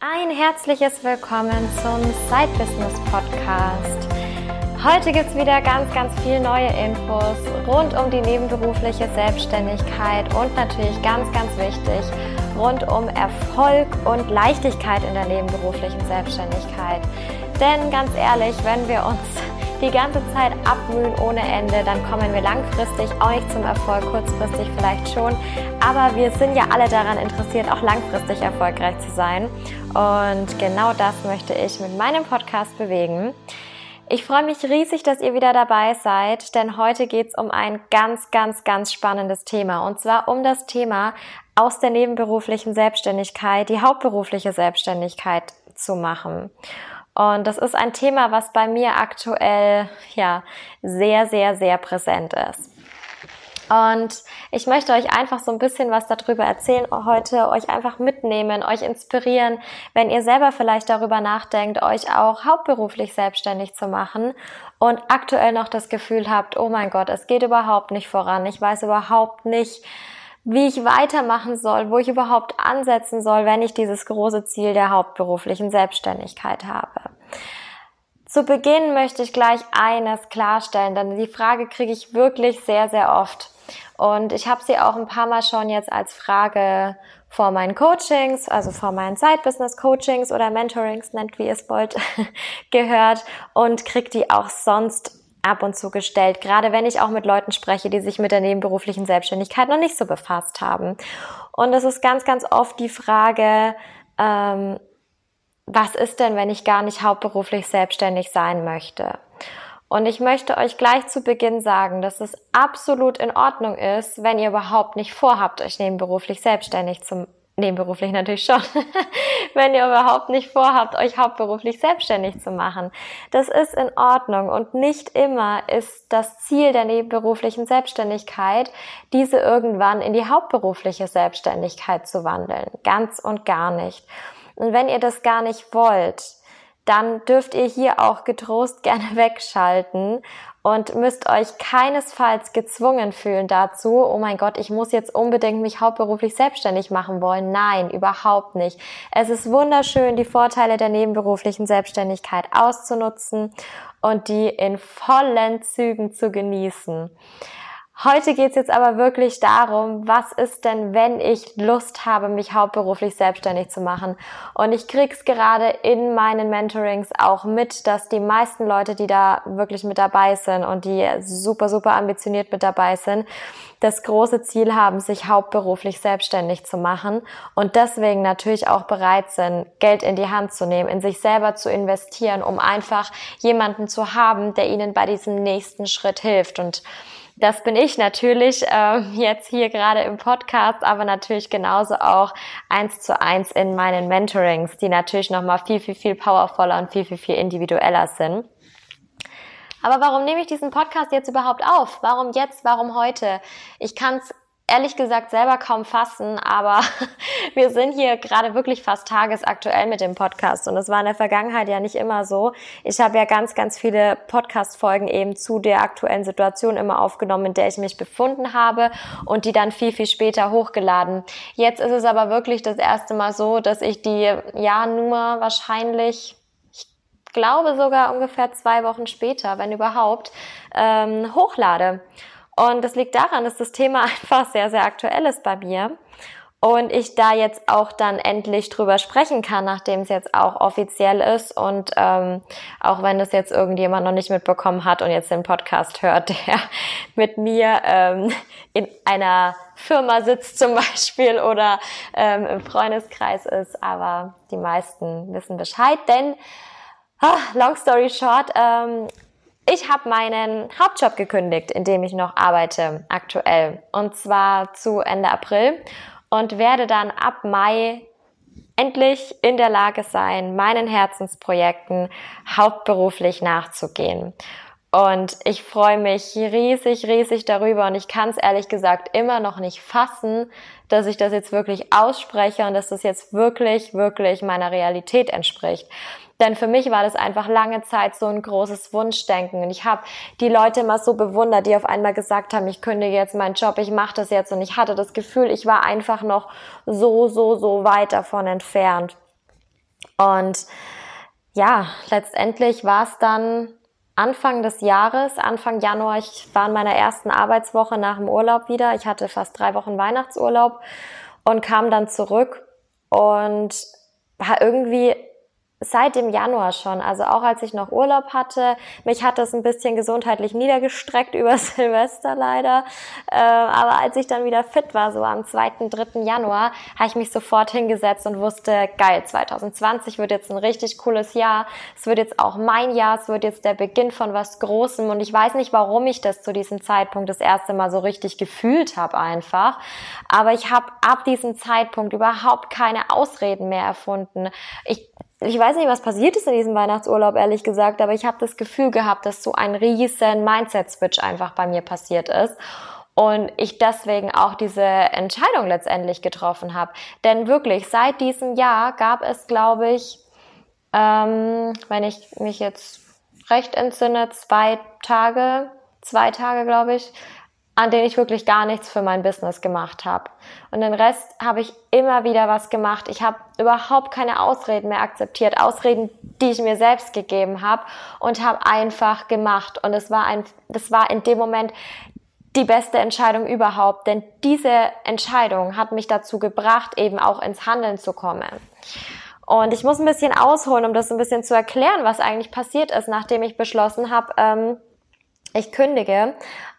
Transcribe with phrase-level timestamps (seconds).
[0.00, 4.06] Ein herzliches Willkommen zum Side Business Podcast.
[4.84, 7.36] Heute gibt es wieder ganz, ganz viel neue Infos
[7.66, 12.04] rund um die nebenberufliche Selbstständigkeit und natürlich ganz, ganz wichtig
[12.56, 17.02] rund um Erfolg und Leichtigkeit in der nebenberuflichen Selbstständigkeit.
[17.58, 19.18] Denn ganz ehrlich, wenn wir uns
[19.80, 24.68] die ganze Zeit abmühen ohne Ende, dann kommen wir langfristig auch nicht zum Erfolg, kurzfristig
[24.76, 25.36] vielleicht schon.
[25.80, 29.48] Aber wir sind ja alle daran interessiert, auch langfristig erfolgreich zu sein.
[29.88, 33.34] Und genau das möchte ich mit meinem Podcast bewegen.
[34.10, 37.78] Ich freue mich riesig, dass ihr wieder dabei seid, denn heute geht es um ein
[37.90, 39.86] ganz, ganz, ganz spannendes Thema.
[39.86, 41.14] Und zwar um das Thema
[41.54, 46.50] aus der nebenberuflichen Selbstständigkeit die hauptberufliche Selbstständigkeit zu machen.
[47.18, 50.44] Und das ist ein Thema, was bei mir aktuell ja
[50.82, 52.70] sehr, sehr, sehr präsent ist.
[53.68, 54.22] Und
[54.52, 58.82] ich möchte euch einfach so ein bisschen was darüber erzählen heute, euch einfach mitnehmen, euch
[58.82, 59.58] inspirieren,
[59.94, 64.32] wenn ihr selber vielleicht darüber nachdenkt, euch auch hauptberuflich selbstständig zu machen
[64.78, 68.60] und aktuell noch das Gefühl habt, oh mein Gott, es geht überhaupt nicht voran, ich
[68.60, 69.84] weiß überhaupt nicht,
[70.44, 74.90] wie ich weitermachen soll, wo ich überhaupt ansetzen soll, wenn ich dieses große Ziel der
[74.90, 77.10] hauptberuflichen Selbstständigkeit habe.
[78.24, 83.14] Zu Beginn möchte ich gleich eines klarstellen, denn die Frage kriege ich wirklich sehr, sehr
[83.14, 83.50] oft.
[83.96, 86.96] Und ich habe sie auch ein paar Mal schon jetzt als Frage
[87.28, 91.96] vor meinen Coachings, also vor meinen Side-Business-Coachings oder Mentorings, nennt wie ihr es wollt,
[92.70, 97.26] gehört und kriege die auch sonst ab und zu gestellt, gerade wenn ich auch mit
[97.26, 100.96] Leuten spreche, die sich mit der nebenberuflichen Selbstständigkeit noch nicht so befasst haben.
[101.52, 103.74] Und es ist ganz, ganz oft die Frage,
[104.18, 104.78] ähm,
[105.66, 109.18] was ist denn, wenn ich gar nicht hauptberuflich selbstständig sein möchte?
[109.88, 114.38] Und ich möchte euch gleich zu Beginn sagen, dass es absolut in Ordnung ist, wenn
[114.38, 117.26] ihr überhaupt nicht vorhabt, euch nebenberuflich selbstständig zu
[117.58, 118.62] nebenberuflich natürlich schon,
[119.54, 122.90] wenn ihr überhaupt nicht vorhabt, euch hauptberuflich selbstständig zu machen.
[123.30, 128.70] Das ist in Ordnung und nicht immer ist das Ziel der nebenberuflichen Selbstständigkeit,
[129.12, 132.70] diese irgendwann in die hauptberufliche Selbstständigkeit zu wandeln.
[132.84, 134.06] Ganz und gar nicht.
[134.54, 136.38] Und wenn ihr das gar nicht wollt,
[136.88, 140.22] dann dürft ihr hier auch getrost gerne wegschalten
[140.62, 145.80] und müsst euch keinesfalls gezwungen fühlen dazu, oh mein Gott, ich muss jetzt unbedingt mich
[145.80, 147.52] hauptberuflich selbstständig machen wollen.
[147.52, 148.78] Nein, überhaupt nicht.
[149.12, 153.54] Es ist wunderschön, die Vorteile der nebenberuflichen Selbstständigkeit auszunutzen
[154.00, 157.10] und die in vollen Zügen zu genießen.
[158.04, 163.16] Heute geht's jetzt aber wirklich darum, was ist denn, wenn ich Lust habe, mich hauptberuflich
[163.16, 164.16] selbstständig zu machen?
[164.54, 169.42] Und ich krieg's gerade in meinen Mentorings auch mit, dass die meisten Leute, die da
[169.46, 173.26] wirklich mit dabei sind und die super, super ambitioniert mit dabei sind,
[173.80, 177.22] das große Ziel haben, sich hauptberuflich selbstständig zu machen
[177.56, 181.56] und deswegen natürlich auch bereit sind, Geld in die Hand zu nehmen, in sich selber
[181.56, 183.10] zu investieren, um einfach
[183.40, 186.60] jemanden zu haben, der ihnen bei diesem nächsten Schritt hilft.
[186.60, 186.84] Und
[187.40, 192.34] das bin ich natürlich äh, jetzt hier gerade im Podcast, aber natürlich genauso auch
[192.68, 197.04] eins zu eins in meinen Mentorings, die natürlich nochmal viel, viel, viel powervoller und viel,
[197.04, 198.44] viel, viel individueller sind.
[199.82, 202.02] Aber warum nehme ich diesen Podcast jetzt überhaupt auf?
[202.02, 202.64] Warum jetzt?
[202.64, 203.40] Warum heute?
[203.78, 204.34] Ich kann es
[204.68, 206.80] ehrlich gesagt selber kaum fassen, aber
[207.54, 211.14] wir sind hier gerade wirklich fast tagesaktuell mit dem Podcast und es war in der
[211.14, 212.52] Vergangenheit ja nicht immer so.
[212.84, 217.54] Ich habe ja ganz, ganz viele Podcast-Folgen eben zu der aktuellen Situation immer aufgenommen, in
[217.54, 218.90] der ich mich befunden habe
[219.24, 221.24] und die dann viel, viel später hochgeladen.
[221.54, 226.36] Jetzt ist es aber wirklich das erste Mal so, dass ich die ja nur wahrscheinlich
[226.72, 226.86] ich
[227.32, 230.32] glaube sogar ungefähr zwei Wochen später, wenn überhaupt,
[230.74, 232.00] ähm, hochlade.
[232.58, 235.96] Und das liegt daran, dass das Thema einfach sehr, sehr aktuell ist bei mir.
[236.60, 241.20] Und ich da jetzt auch dann endlich drüber sprechen kann, nachdem es jetzt auch offiziell
[241.20, 242.42] ist und ähm,
[242.80, 246.58] auch wenn das jetzt irgendjemand noch nicht mitbekommen hat und jetzt den Podcast hört, der
[247.14, 248.32] mit mir ähm,
[248.72, 251.78] in einer Firma sitzt zum Beispiel oder
[252.12, 256.34] ähm, im Freundeskreis ist, aber die meisten wissen Bescheid, denn
[257.20, 259.06] ah, long story short, ähm,
[259.70, 263.82] ich habe meinen Hauptjob gekündigt, in dem ich noch arbeite aktuell.
[263.92, 265.74] Und zwar zu Ende April
[266.30, 268.02] und werde dann ab Mai
[268.76, 272.08] endlich in der Lage sein, meinen Herzensprojekten
[272.56, 274.32] hauptberuflich nachzugehen.
[274.90, 279.58] Und ich freue mich riesig, riesig darüber und ich kann es ehrlich gesagt immer noch
[279.60, 280.50] nicht fassen,
[280.88, 285.86] dass ich das jetzt wirklich ausspreche und dass das jetzt wirklich, wirklich meiner Realität entspricht.
[286.40, 289.62] Denn für mich war das einfach lange Zeit so ein großes Wunschdenken.
[289.62, 290.02] Und ich habe
[290.40, 293.78] die Leute immer so bewundert, die auf einmal gesagt haben, ich kündige jetzt meinen Job,
[293.78, 294.52] ich mache das jetzt.
[294.52, 296.48] Und ich hatte das Gefühl, ich war einfach noch
[296.86, 299.16] so, so, so weit davon entfernt.
[300.16, 300.66] Und
[301.54, 303.70] ja, letztendlich war es dann
[304.14, 308.94] Anfang des Jahres, Anfang Januar, ich war in meiner ersten Arbeitswoche nach dem Urlaub wieder.
[308.94, 310.80] Ich hatte fast drei Wochen Weihnachtsurlaub
[311.44, 312.64] und kam dann zurück
[313.10, 313.74] und
[314.38, 315.14] war irgendwie
[315.80, 318.76] seit dem Januar schon, also auch als ich noch Urlaub hatte.
[319.04, 322.84] Mich hat das ein bisschen gesundheitlich niedergestreckt über Silvester leider.
[323.30, 326.20] Äh, aber als ich dann wieder fit war, so am 2., 3.
[326.22, 331.34] Januar, habe ich mich sofort hingesetzt und wusste, geil, 2020 wird jetzt ein richtig cooles
[331.34, 331.66] Jahr.
[331.96, 335.08] Es wird jetzt auch mein Jahr, es wird jetzt der Beginn von was Großem.
[335.08, 338.36] Und ich weiß nicht, warum ich das zu diesem Zeitpunkt das erste Mal so richtig
[338.36, 339.78] gefühlt habe einfach.
[340.28, 344.48] Aber ich habe ab diesem Zeitpunkt überhaupt keine Ausreden mehr erfunden.
[344.84, 345.08] Ich
[345.40, 348.56] ich weiß nicht, was passiert ist in diesem Weihnachtsurlaub, ehrlich gesagt, aber ich habe das
[348.56, 352.56] Gefühl gehabt, dass so ein riesen Mindset-Switch einfach bei mir passiert ist.
[353.14, 356.92] Und ich deswegen auch diese Entscheidung letztendlich getroffen habe.
[357.24, 360.20] Denn wirklich, seit diesem Jahr gab es, glaube ich,
[360.92, 363.00] ähm, wenn ich mich jetzt
[363.50, 365.70] recht entsinne, zwei Tage,
[366.00, 367.12] zwei Tage, glaube ich,
[367.78, 370.24] an denen ich wirklich gar nichts für mein Business gemacht habe.
[370.72, 373.06] Und den Rest habe ich immer wieder was gemacht.
[373.08, 376.10] Ich habe überhaupt keine Ausreden mehr akzeptiert, Ausreden,
[376.42, 377.82] die ich mir selbst gegeben habe
[378.18, 379.78] und habe einfach gemacht.
[379.84, 381.72] Und es war ein, das war in dem Moment
[382.56, 387.96] die beste Entscheidung überhaupt, denn diese Entscheidung hat mich dazu gebracht, eben auch ins Handeln
[387.96, 388.42] zu kommen.
[389.46, 392.90] Und ich muss ein bisschen ausholen, um das ein bisschen zu erklären, was eigentlich passiert
[392.90, 394.78] ist, nachdem ich beschlossen habe, ähm,
[395.54, 396.34] ich kündige.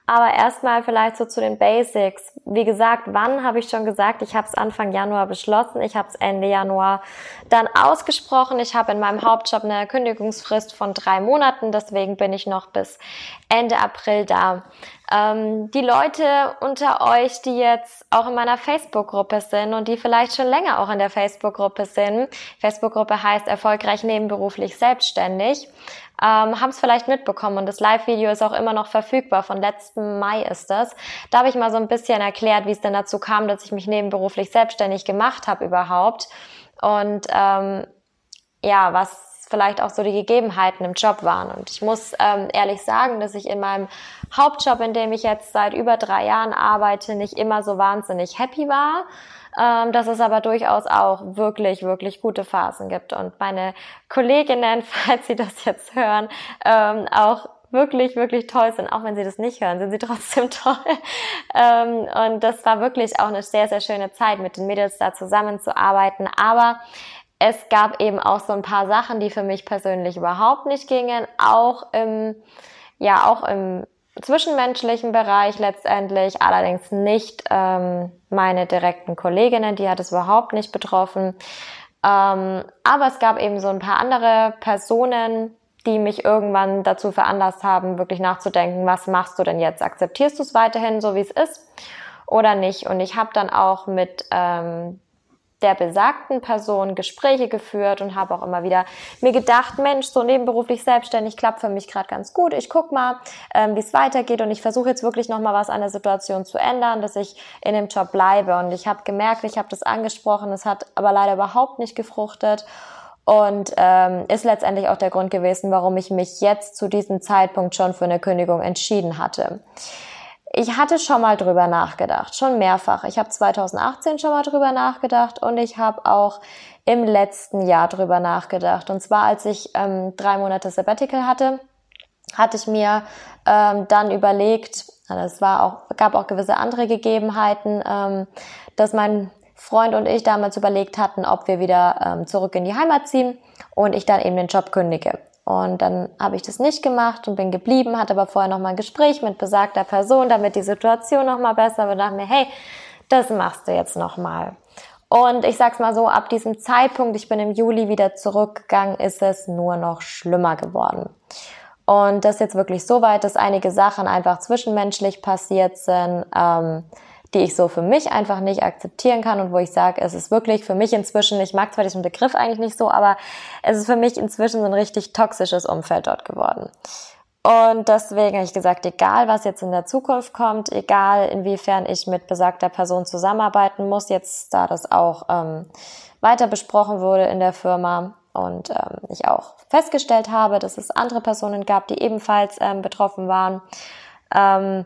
[0.09, 2.33] Aber erstmal vielleicht so zu den Basics.
[2.43, 4.23] Wie gesagt, wann habe ich schon gesagt?
[4.23, 5.83] Ich habe es Anfang Januar beschlossen.
[5.83, 7.03] Ich habe es Ende Januar
[7.49, 8.57] dann ausgesprochen.
[8.57, 11.71] Ich habe in meinem Hauptjob eine Kündigungsfrist von drei Monaten.
[11.71, 12.97] Deswegen bin ich noch bis
[13.49, 14.63] Ende April da.
[15.11, 20.35] Ähm, die Leute unter euch, die jetzt auch in meiner Facebook-Gruppe sind und die vielleicht
[20.35, 22.29] schon länger auch in der Facebook-Gruppe sind.
[22.59, 25.67] Facebook-Gruppe heißt erfolgreich nebenberuflich selbstständig
[26.21, 29.43] ähm, haben es vielleicht mitbekommen und das Live-Video ist auch immer noch verfügbar.
[29.43, 30.95] Von letzten Mai ist das.
[31.31, 33.71] Da habe ich mal so ein bisschen erklärt, wie es denn dazu kam, dass ich
[33.71, 36.27] mich nebenberuflich selbstständig gemacht habe überhaupt
[36.81, 37.85] und ähm,
[38.63, 41.49] ja, was vielleicht auch so die Gegebenheiten im Job waren.
[41.51, 43.87] Und ich muss ähm, ehrlich sagen, dass ich in meinem
[44.35, 48.67] Hauptjob, in dem ich jetzt seit über drei Jahren arbeite, nicht immer so wahnsinnig happy
[48.67, 49.05] war
[49.57, 53.13] ähm, dass es aber durchaus auch wirklich, wirklich gute Phasen gibt.
[53.13, 53.73] Und meine
[54.09, 56.29] Kolleginnen, falls Sie das jetzt hören,
[56.65, 58.87] ähm, auch wirklich, wirklich toll sind.
[58.87, 60.75] Auch wenn sie das nicht hören, sind sie trotzdem toll.
[61.53, 65.13] Ähm, und das war wirklich auch eine sehr, sehr schöne Zeit, mit den Mädels da
[65.13, 66.27] zusammenzuarbeiten.
[66.35, 66.79] Aber
[67.39, 71.25] es gab eben auch so ein paar Sachen, die für mich persönlich überhaupt nicht gingen.
[71.37, 72.35] Auch im,
[72.97, 73.85] ja, auch im
[74.21, 81.35] zwischenmenschlichen Bereich letztendlich, allerdings nicht ähm, meine direkten Kolleginnen, die hat es überhaupt nicht betroffen.
[82.03, 85.55] Ähm, aber es gab eben so ein paar andere Personen,
[85.85, 89.81] die mich irgendwann dazu veranlasst haben, wirklich nachzudenken, was machst du denn jetzt?
[89.81, 91.67] Akzeptierst du es weiterhin so, wie es ist
[92.27, 92.87] oder nicht?
[92.87, 94.99] Und ich habe dann auch mit ähm,
[95.61, 98.85] der besagten Person Gespräche geführt und habe auch immer wieder
[99.21, 102.53] mir gedacht, Mensch, so nebenberuflich selbstständig klappt für mich gerade ganz gut.
[102.53, 103.17] Ich guck mal,
[103.53, 106.45] ähm, wie es weitergeht und ich versuche jetzt wirklich noch mal was an der Situation
[106.45, 108.57] zu ändern, dass ich in dem Job bleibe.
[108.57, 112.65] Und ich habe gemerkt, ich habe das angesprochen, es hat aber leider überhaupt nicht gefruchtet
[113.25, 117.75] und ähm, ist letztendlich auch der Grund gewesen, warum ich mich jetzt zu diesem Zeitpunkt
[117.75, 119.59] schon für eine Kündigung entschieden hatte.
[120.51, 123.03] Ich hatte schon mal drüber nachgedacht, schon mehrfach.
[123.03, 126.41] Ich habe 2018 schon mal drüber nachgedacht und ich habe auch
[126.85, 128.89] im letzten Jahr drüber nachgedacht.
[128.89, 131.59] Und zwar, als ich ähm, drei Monate Sabbatical hatte,
[132.33, 133.03] hatte ich mir
[133.45, 138.27] ähm, dann überlegt, es war auch, gab auch gewisse andere Gegebenheiten, ähm,
[138.75, 142.73] dass mein Freund und ich damals überlegt hatten, ob wir wieder ähm, zurück in die
[142.73, 143.37] Heimat ziehen
[143.75, 145.19] und ich dann eben den Job kündige.
[145.49, 148.69] Und dann habe ich das nicht gemacht und bin geblieben, hatte aber vorher noch mal
[148.69, 151.99] ein Gespräch mit besagter Person, damit die Situation noch mal besser wird.
[151.99, 152.45] Dachte mir, hey,
[153.07, 154.55] das machst du jetzt noch mal.
[155.07, 159.23] Und ich sag's mal so, ab diesem Zeitpunkt, ich bin im Juli wieder zurückgegangen, ist
[159.23, 161.09] es nur noch schlimmer geworden.
[161.87, 166.25] Und das jetzt wirklich so weit, dass einige Sachen einfach zwischenmenschlich passiert sind.
[166.35, 166.83] Ähm,
[167.33, 170.31] die ich so für mich einfach nicht akzeptieren kann und wo ich sage, es ist
[170.31, 173.17] wirklich für mich inzwischen, ich mag zwar diesen Begriff eigentlich nicht so, aber
[173.61, 176.69] es ist für mich inzwischen so ein richtig toxisches Umfeld dort geworden.
[177.41, 182.05] Und deswegen habe ich gesagt, egal was jetzt in der Zukunft kommt, egal inwiefern ich
[182.05, 185.65] mit besagter Person zusammenarbeiten muss, jetzt da das auch ähm,
[186.19, 191.21] weiter besprochen wurde in der Firma und ähm, ich auch festgestellt habe, dass es andere
[191.21, 193.61] Personen gab, die ebenfalls ähm, betroffen waren,
[194.35, 194.85] ähm,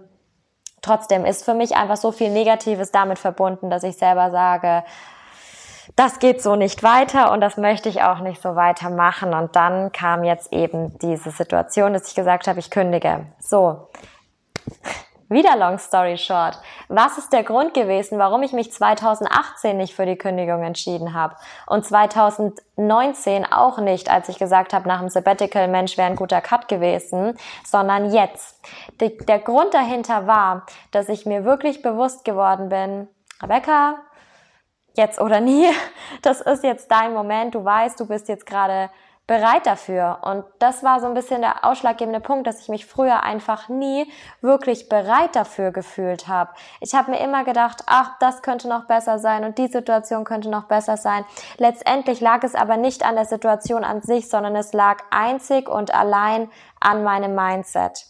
[0.83, 4.83] Trotzdem ist für mich einfach so viel Negatives damit verbunden, dass ich selber sage,
[5.95, 9.33] das geht so nicht weiter und das möchte ich auch nicht so weitermachen.
[9.33, 13.25] Und dann kam jetzt eben diese Situation, dass ich gesagt habe, ich kündige.
[13.39, 13.87] So.
[15.33, 16.59] Wieder long story short.
[16.89, 21.35] Was ist der Grund gewesen, warum ich mich 2018 nicht für die Kündigung entschieden habe
[21.65, 26.39] und 2019 auch nicht, als ich gesagt habe, nach dem Sabbatical, Mensch, wäre ein guter
[26.39, 27.35] Cut gewesen,
[27.65, 28.61] sondern jetzt.
[28.99, 33.07] der Grund dahinter war, dass ich mir wirklich bewusst geworden bin,
[33.41, 33.95] Rebecca,
[34.95, 35.65] jetzt oder nie.
[36.21, 37.55] Das ist jetzt dein Moment.
[37.55, 38.91] Du weißt, du bist jetzt gerade
[39.25, 40.19] bereit dafür.
[40.21, 44.11] Und das war so ein bisschen der ausschlaggebende Punkt, dass ich mich früher einfach nie
[44.41, 46.51] wirklich bereit dafür gefühlt habe.
[46.81, 50.49] Ich habe mir immer gedacht, ach, das könnte noch besser sein und die Situation könnte
[50.49, 51.23] noch besser sein.
[51.57, 55.93] Letztendlich lag es aber nicht an der Situation an sich, sondern es lag einzig und
[55.93, 56.49] allein
[56.81, 58.05] an meinem Mindset.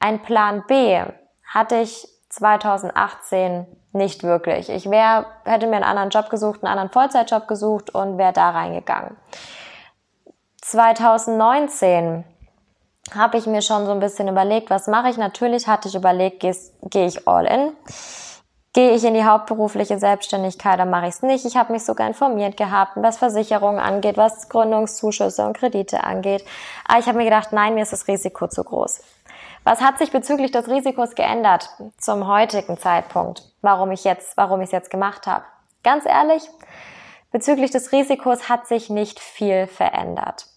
[0.00, 1.00] Ein Plan B
[1.46, 4.68] hatte ich 2018 nicht wirklich.
[4.68, 8.50] Ich wäre, hätte mir einen anderen Job gesucht, einen anderen Vollzeitjob gesucht und wäre da
[8.50, 9.16] reingegangen.
[10.64, 12.24] 2019
[13.14, 15.18] habe ich mir schon so ein bisschen überlegt, was mache ich.
[15.18, 17.72] Natürlich hatte ich überlegt, gehe ich all in.
[18.72, 21.44] Gehe ich in die hauptberufliche Selbstständigkeit, dann mache ich es nicht.
[21.44, 26.46] Ich habe mich sogar informiert gehabt, was Versicherungen angeht, was Gründungszuschüsse und Kredite angeht.
[26.88, 29.02] Aber ich habe mir gedacht, nein, mir ist das Risiko zu groß.
[29.64, 31.68] Was hat sich bezüglich des Risikos geändert
[31.98, 33.42] zum heutigen Zeitpunkt?
[33.60, 35.44] Warum ich jetzt, warum ich es jetzt gemacht habe?
[35.82, 36.48] Ganz ehrlich,
[37.32, 40.46] bezüglich des Risikos hat sich nicht viel verändert.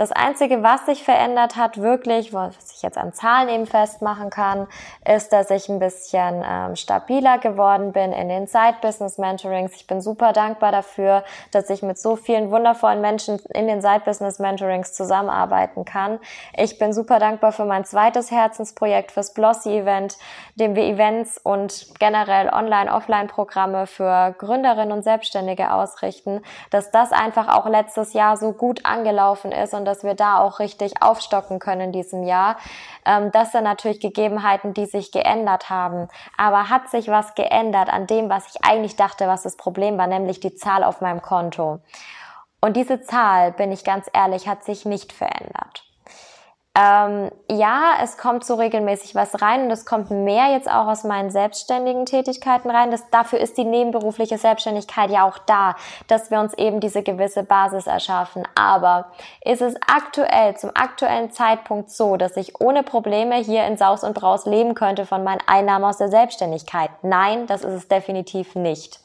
[0.00, 4.66] Das Einzige, was sich verändert hat, wirklich, was ich jetzt an Zahlen eben festmachen kann,
[5.04, 9.74] ist, dass ich ein bisschen ähm, stabiler geworden bin in den Side-Business-Mentorings.
[9.74, 14.94] Ich bin super dankbar dafür, dass ich mit so vielen wundervollen Menschen in den Side-Business-Mentorings
[14.94, 16.18] zusammenarbeiten kann.
[16.56, 20.16] Ich bin super dankbar für mein zweites Herzensprojekt, fürs Blossy-Event,
[20.54, 26.40] dem wir Events und generell Online-Offline-Programme für Gründerinnen und Selbstständige ausrichten,
[26.70, 30.58] dass das einfach auch letztes Jahr so gut angelaufen ist und dass wir da auch
[30.60, 32.56] richtig aufstocken können in diesem Jahr.
[33.04, 36.08] Ähm, das sind natürlich Gegebenheiten, die sich geändert haben.
[36.36, 40.06] Aber hat sich was geändert an dem, was ich eigentlich dachte, was das Problem war,
[40.06, 41.80] nämlich die Zahl auf meinem Konto?
[42.60, 45.89] Und diese Zahl, bin ich ganz ehrlich, hat sich nicht verändert.
[46.78, 51.02] Ähm, ja, es kommt so regelmäßig was rein und es kommt mehr jetzt auch aus
[51.02, 52.92] meinen selbstständigen Tätigkeiten rein.
[52.92, 55.74] Das, dafür ist die nebenberufliche Selbstständigkeit ja auch da,
[56.06, 58.46] dass wir uns eben diese gewisse Basis erschaffen.
[58.54, 59.10] Aber
[59.44, 64.14] ist es aktuell, zum aktuellen Zeitpunkt so, dass ich ohne Probleme hier in Saus und
[64.14, 66.90] Braus leben könnte von meinen Einnahmen aus der Selbstständigkeit?
[67.02, 68.99] Nein, das ist es definitiv nicht.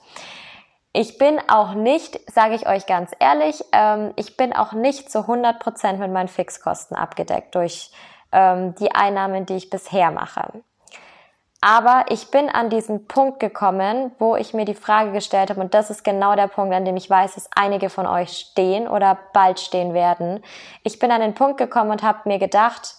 [0.98, 5.20] Ich bin auch nicht, sage ich euch ganz ehrlich, ähm, ich bin auch nicht zu
[5.20, 7.92] 100 Prozent mit meinen Fixkosten abgedeckt durch
[8.32, 10.64] ähm, die Einnahmen, die ich bisher mache.
[11.60, 15.74] Aber ich bin an diesen Punkt gekommen, wo ich mir die Frage gestellt habe, und
[15.74, 19.18] das ist genau der Punkt, an dem ich weiß, dass einige von euch stehen oder
[19.34, 20.46] bald stehen werden.
[20.84, 22.96] Ich bin an den Punkt gekommen und habe mir gedacht,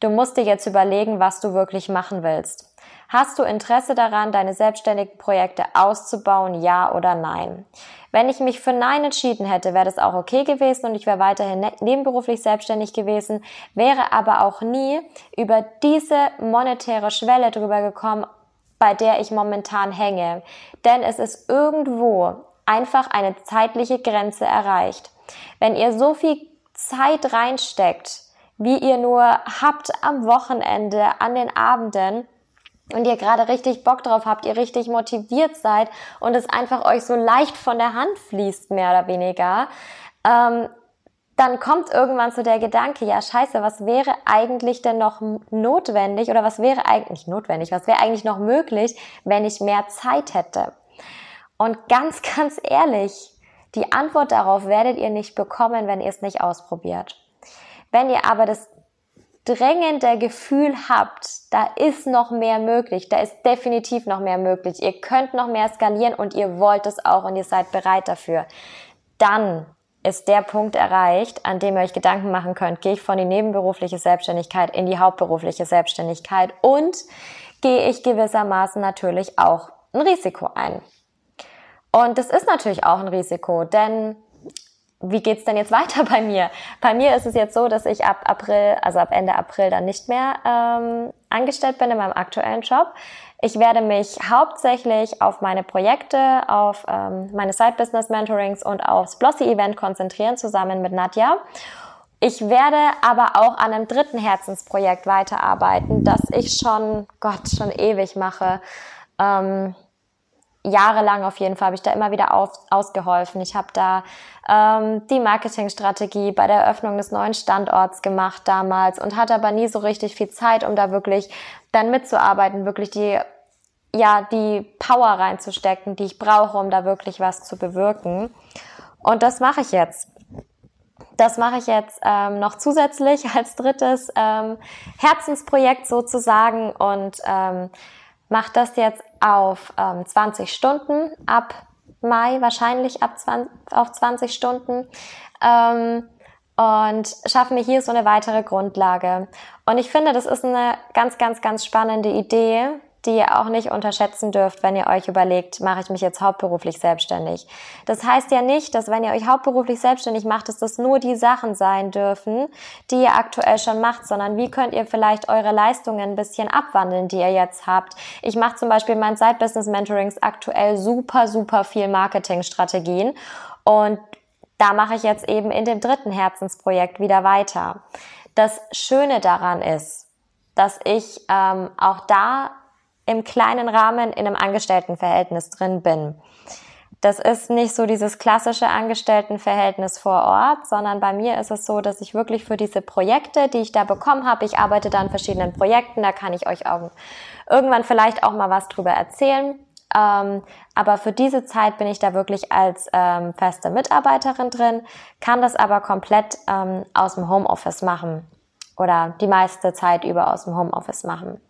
[0.00, 2.71] du musst dir jetzt überlegen, was du wirklich machen willst.
[3.12, 7.66] Hast du Interesse daran, deine selbstständigen Projekte auszubauen, ja oder nein?
[8.10, 11.18] Wenn ich mich für Nein entschieden hätte, wäre das auch okay gewesen und ich wäre
[11.18, 14.98] weiterhin ne-, nebenberuflich selbstständig gewesen, wäre aber auch nie
[15.36, 18.24] über diese monetäre Schwelle drüber gekommen,
[18.78, 20.42] bei der ich momentan hänge.
[20.86, 25.10] Denn es ist irgendwo einfach eine zeitliche Grenze erreicht.
[25.58, 26.38] Wenn ihr so viel
[26.72, 28.22] Zeit reinsteckt,
[28.56, 29.22] wie ihr nur
[29.60, 32.26] habt am Wochenende, an den Abenden,
[32.94, 35.88] und ihr gerade richtig Bock drauf habt, ihr richtig motiviert seid
[36.20, 39.68] und es einfach euch so leicht von der Hand fließt, mehr oder weniger,
[40.24, 40.68] ähm,
[41.36, 45.20] dann kommt irgendwann so der Gedanke, ja scheiße, was wäre eigentlich denn noch
[45.50, 50.34] notwendig oder was wäre eigentlich notwendig, was wäre eigentlich noch möglich, wenn ich mehr Zeit
[50.34, 50.72] hätte?
[51.56, 53.30] Und ganz, ganz ehrlich,
[53.74, 57.16] die Antwort darauf werdet ihr nicht bekommen, wenn ihr es nicht ausprobiert.
[57.90, 58.68] Wenn ihr aber das
[59.44, 65.00] drängende Gefühl habt, da ist noch mehr möglich, da ist definitiv noch mehr möglich, ihr
[65.00, 68.46] könnt noch mehr skalieren und ihr wollt es auch und ihr seid bereit dafür,
[69.18, 69.66] dann
[70.04, 73.24] ist der Punkt erreicht, an dem ihr euch Gedanken machen könnt, gehe ich von die
[73.24, 76.52] nebenberufliche Selbstständigkeit in die hauptberufliche Selbstständigkeit?
[76.60, 76.96] Und
[77.60, 80.82] gehe ich gewissermaßen natürlich auch ein Risiko ein.
[81.92, 84.16] Und das ist natürlich auch ein Risiko, denn
[85.02, 86.50] wie geht's denn jetzt weiter bei mir?
[86.80, 89.84] Bei mir ist es jetzt so, dass ich ab April, also ab Ende April dann
[89.84, 92.94] nicht mehr ähm, angestellt bin in meinem aktuellen Job.
[93.42, 100.36] Ich werde mich hauptsächlich auf meine Projekte, auf ähm, meine Side-Business-Mentorings und aufs Blossy-Event konzentrieren,
[100.36, 101.38] zusammen mit Nadja.
[102.20, 108.14] Ich werde aber auch an einem dritten Herzensprojekt weiterarbeiten, das ich schon, Gott, schon ewig
[108.14, 108.60] mache.
[109.18, 109.74] Ähm,
[110.64, 113.40] jahrelang auf jeden Fall habe ich da immer wieder auf, ausgeholfen.
[113.40, 114.04] Ich habe da
[114.48, 119.68] ähm, die Marketingstrategie bei der Eröffnung des neuen Standorts gemacht damals und hatte aber nie
[119.68, 121.30] so richtig viel Zeit, um da wirklich
[121.72, 123.18] dann mitzuarbeiten, wirklich die
[123.94, 128.32] ja die Power reinzustecken, die ich brauche, um da wirklich was zu bewirken.
[128.98, 130.08] Und das mache ich jetzt.
[131.16, 134.58] Das mache ich jetzt ähm, noch zusätzlich als drittes ähm,
[134.98, 137.70] Herzensprojekt sozusagen und ähm,
[138.28, 141.54] mache das jetzt auf ähm, 20 Stunden ab
[142.00, 144.88] Mai, wahrscheinlich ab 20, auf 20 Stunden.
[145.40, 146.08] Ähm,
[146.56, 149.28] und schaffe mir hier so eine weitere Grundlage.
[149.64, 152.68] Und ich finde, das ist eine ganz, ganz, ganz spannende Idee,
[153.04, 156.78] die ihr auch nicht unterschätzen dürft, wenn ihr euch überlegt, mache ich mich jetzt hauptberuflich
[156.78, 157.46] selbstständig.
[157.84, 161.16] Das heißt ja nicht, dass wenn ihr euch hauptberuflich selbstständig macht, dass das nur die
[161.16, 162.48] Sachen sein dürfen,
[162.90, 167.08] die ihr aktuell schon macht, sondern wie könnt ihr vielleicht eure Leistungen ein bisschen abwandeln,
[167.08, 167.94] die ihr jetzt habt.
[168.22, 173.14] Ich mache zum Beispiel mein Side-Business-Mentorings aktuell super, super viel Marketingstrategien
[173.64, 173.98] und
[174.58, 177.82] da mache ich jetzt eben in dem dritten Herzensprojekt wieder weiter.
[178.36, 180.06] Das Schöne daran ist,
[180.54, 182.50] dass ich ähm, auch da
[183.06, 186.14] im kleinen Rahmen in einem Angestelltenverhältnis drin bin.
[187.00, 191.80] Das ist nicht so dieses klassische Angestelltenverhältnis vor Ort, sondern bei mir ist es so,
[191.80, 195.10] dass ich wirklich für diese Projekte, die ich da bekommen habe, ich arbeite da an
[195.10, 196.92] verschiedenen Projekten, da kann ich euch auch
[197.50, 199.58] irgendwann vielleicht auch mal was drüber erzählen.
[199.94, 200.42] Ähm,
[200.76, 204.86] aber für diese Zeit bin ich da wirklich als ähm, feste Mitarbeiterin drin,
[205.20, 208.26] kann das aber komplett ähm, aus dem Homeoffice machen
[208.76, 211.40] oder die meiste Zeit über aus dem Homeoffice machen.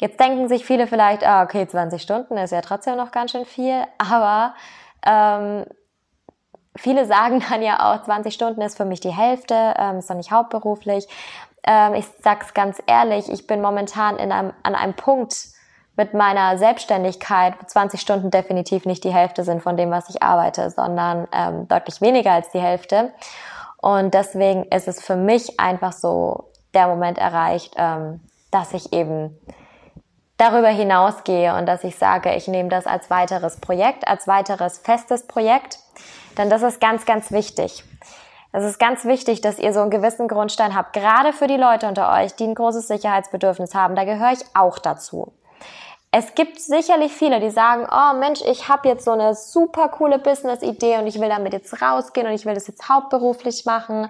[0.00, 3.44] Jetzt denken sich viele vielleicht, ah, okay, 20 Stunden ist ja trotzdem noch ganz schön
[3.44, 4.54] viel, aber
[5.06, 5.64] ähm,
[6.76, 10.16] viele sagen dann ja auch, 20 Stunden ist für mich die Hälfte, ähm, ist doch
[10.16, 11.06] nicht hauptberuflich.
[11.66, 15.54] Ähm, ich sag's ganz ehrlich, ich bin momentan in einem, an einem Punkt
[15.96, 20.70] mit meiner Selbstständigkeit, 20 Stunden definitiv nicht die Hälfte sind von dem, was ich arbeite,
[20.70, 23.12] sondern ähm, deutlich weniger als die Hälfte.
[23.76, 29.38] Und deswegen ist es für mich einfach so der Moment erreicht, ähm, dass ich eben
[30.36, 35.26] darüber hinausgehe und dass ich sage, ich nehme das als weiteres Projekt, als weiteres festes
[35.26, 35.78] Projekt,
[36.38, 37.84] denn das ist ganz, ganz wichtig.
[38.52, 41.88] Es ist ganz wichtig, dass ihr so einen gewissen Grundstein habt, gerade für die Leute
[41.88, 43.96] unter euch, die ein großes Sicherheitsbedürfnis haben.
[43.96, 45.32] Da gehöre ich auch dazu.
[46.16, 50.20] Es gibt sicherlich viele, die sagen, oh Mensch, ich habe jetzt so eine super coole
[50.20, 54.08] Business-Idee und ich will damit jetzt rausgehen und ich will das jetzt hauptberuflich machen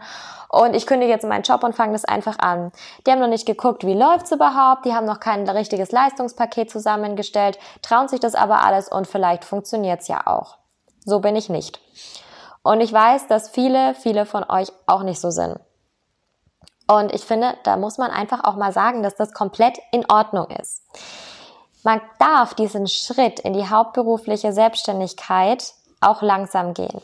[0.51, 2.73] und ich kündige jetzt meinen Job und fange das einfach an.
[3.07, 7.59] Die haben noch nicht geguckt, wie läuft's überhaupt, die haben noch kein richtiges Leistungspaket zusammengestellt,
[7.81, 10.59] trauen sich das aber alles und vielleicht funktioniert's ja auch.
[11.07, 11.81] So bin ich nicht.
[12.63, 15.59] Und ich weiß, dass viele, viele von euch auch nicht so sind.
[16.87, 20.51] Und ich finde, da muss man einfach auch mal sagen, dass das komplett in Ordnung
[20.51, 20.83] ist.
[21.85, 27.01] Man darf diesen Schritt in die hauptberufliche Selbstständigkeit auch langsam gehen.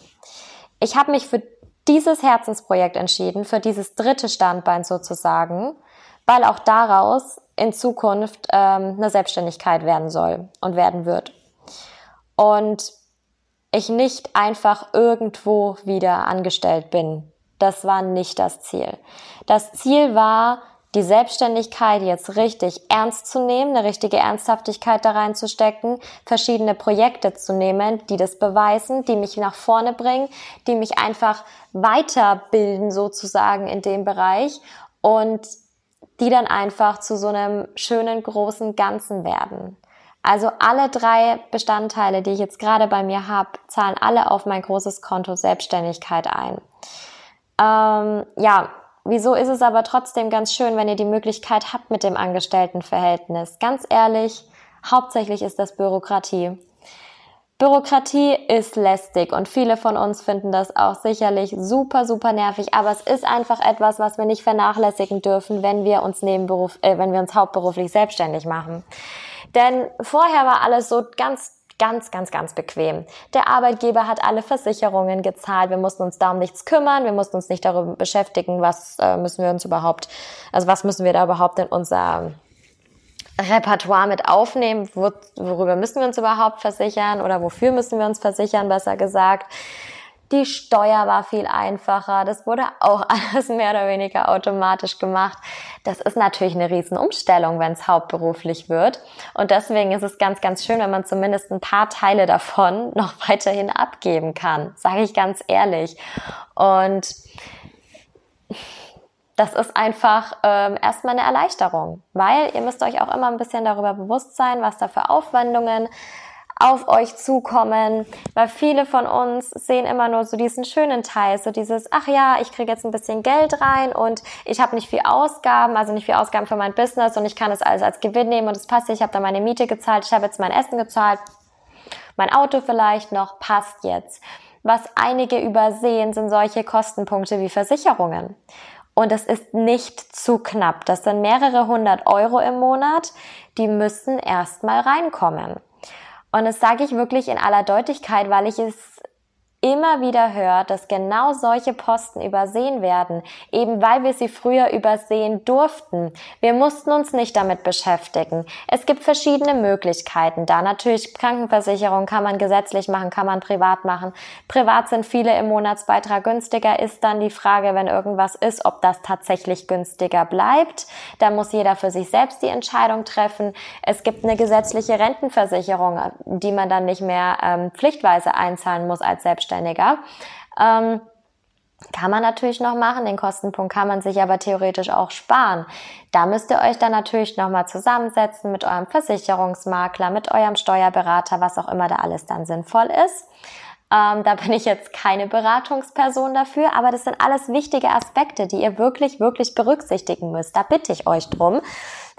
[0.81, 1.43] Ich habe mich für
[1.87, 5.77] dieses Herzensprojekt entschieden, für dieses dritte Standbein sozusagen,
[6.27, 11.33] weil auch daraus in Zukunft ähm, eine Selbstständigkeit werden soll und werden wird.
[12.37, 12.93] Und
[13.73, 17.31] ich nicht einfach irgendwo wieder angestellt bin.
[17.59, 18.97] Das war nicht das Ziel.
[19.47, 20.63] Das Ziel war,
[20.95, 27.53] die Selbstständigkeit jetzt richtig ernst zu nehmen, eine richtige Ernsthaftigkeit da reinzustecken, verschiedene Projekte zu
[27.53, 30.29] nehmen, die das beweisen, die mich nach vorne bringen,
[30.67, 34.61] die mich einfach weiterbilden sozusagen in dem Bereich
[35.01, 35.47] und
[36.19, 39.77] die dann einfach zu so einem schönen großen Ganzen werden.
[40.23, 44.61] Also alle drei Bestandteile, die ich jetzt gerade bei mir habe, zahlen alle auf mein
[44.61, 46.61] großes Konto Selbstständigkeit ein.
[47.59, 48.69] Ähm, ja,
[49.05, 53.59] Wieso ist es aber trotzdem ganz schön, wenn ihr die Möglichkeit habt mit dem Angestelltenverhältnis?
[53.59, 54.45] Ganz ehrlich,
[54.85, 56.59] hauptsächlich ist das Bürokratie.
[57.59, 62.91] Bürokratie ist lästig und viele von uns finden das auch sicherlich super, super nervig, aber
[62.91, 67.13] es ist einfach etwas, was wir nicht vernachlässigen dürfen, wenn wir uns nebenberuf, äh, wenn
[67.13, 68.83] wir uns hauptberuflich selbstständig machen.
[69.55, 73.05] Denn vorher war alles so ganz ganz, ganz, ganz bequem.
[73.35, 75.71] Der Arbeitgeber hat alle Versicherungen gezahlt.
[75.71, 77.05] Wir mussten uns da um nichts kümmern.
[77.05, 80.09] Wir mussten uns nicht darüber beschäftigen, was äh, müssen wir uns überhaupt,
[80.53, 82.33] also was müssen wir da überhaupt in unser
[83.41, 84.89] Repertoire mit aufnehmen.
[84.95, 89.51] Wor worüber müssen wir uns überhaupt versichern oder wofür müssen wir uns versichern, besser gesagt.
[90.33, 92.25] Die Steuer war viel einfacher.
[92.25, 95.39] Das wurde auch alles mehr oder weniger automatisch gemacht.
[95.85, 99.01] Das ist natürlich eine Riesenumstellung, wenn es hauptberuflich wird.
[99.35, 103.29] Und deswegen ist es ganz, ganz schön, wenn man zumindest ein paar Teile davon noch
[103.29, 104.73] weiterhin abgeben kann.
[104.77, 105.97] Sage ich ganz ehrlich.
[106.55, 107.15] Und
[109.37, 113.65] das ist einfach ähm, erstmal eine Erleichterung, weil ihr müsst euch auch immer ein bisschen
[113.65, 115.89] darüber bewusst sein, was da für Aufwendungen
[116.61, 121.51] auf euch zukommen, weil viele von uns sehen immer nur so diesen schönen Teil, so
[121.51, 125.01] dieses, ach ja, ich kriege jetzt ein bisschen Geld rein und ich habe nicht viel
[125.05, 128.29] Ausgaben, also nicht viel Ausgaben für mein Business und ich kann es alles als Gewinn
[128.29, 130.77] nehmen und es passt, ich habe da meine Miete gezahlt, ich habe jetzt mein Essen
[130.77, 131.19] gezahlt,
[132.17, 134.23] mein Auto vielleicht noch, passt jetzt.
[134.63, 138.37] Was einige übersehen, sind solche Kostenpunkte wie Versicherungen.
[138.93, 140.85] Und es ist nicht zu knapp.
[140.85, 143.15] Das sind mehrere hundert Euro im Monat,
[143.57, 145.61] die müssen erstmal reinkommen.
[146.33, 149.01] Und das sage ich wirklich in aller Deutlichkeit, weil ich es
[149.63, 155.45] immer wieder hört, dass genau solche Posten übersehen werden, eben weil wir sie früher übersehen
[155.45, 156.13] durften.
[156.41, 158.47] Wir mussten uns nicht damit beschäftigen.
[158.69, 160.63] Es gibt verschiedene Möglichkeiten da.
[160.63, 164.15] Natürlich Krankenversicherung kann man gesetzlich machen, kann man privat machen.
[164.49, 166.81] Privat sind viele im Monatsbeitrag günstiger.
[166.81, 170.87] Ist dann die Frage, wenn irgendwas ist, ob das tatsächlich günstiger bleibt.
[171.19, 173.53] Da muss jeder für sich selbst die Entscheidung treffen.
[173.83, 179.23] Es gibt eine gesetzliche Rentenversicherung, die man dann nicht mehr ähm, pflichtweise einzahlen muss als
[179.23, 179.50] Selbstständiger.
[179.51, 179.99] Selbstständiger.
[180.59, 181.01] Ähm,
[181.93, 185.65] kann man natürlich noch machen, den Kostenpunkt kann man sich aber theoretisch auch sparen.
[186.13, 191.57] Da müsst ihr euch dann natürlich nochmal zusammensetzen mit eurem Versicherungsmakler, mit eurem Steuerberater, was
[191.57, 193.27] auch immer da alles dann sinnvoll ist.
[193.93, 198.63] Ähm, da bin ich jetzt keine Beratungsperson dafür, aber das sind alles wichtige Aspekte, die
[198.63, 200.55] ihr wirklich, wirklich berücksichtigen müsst.
[200.55, 201.63] Da bitte ich euch drum,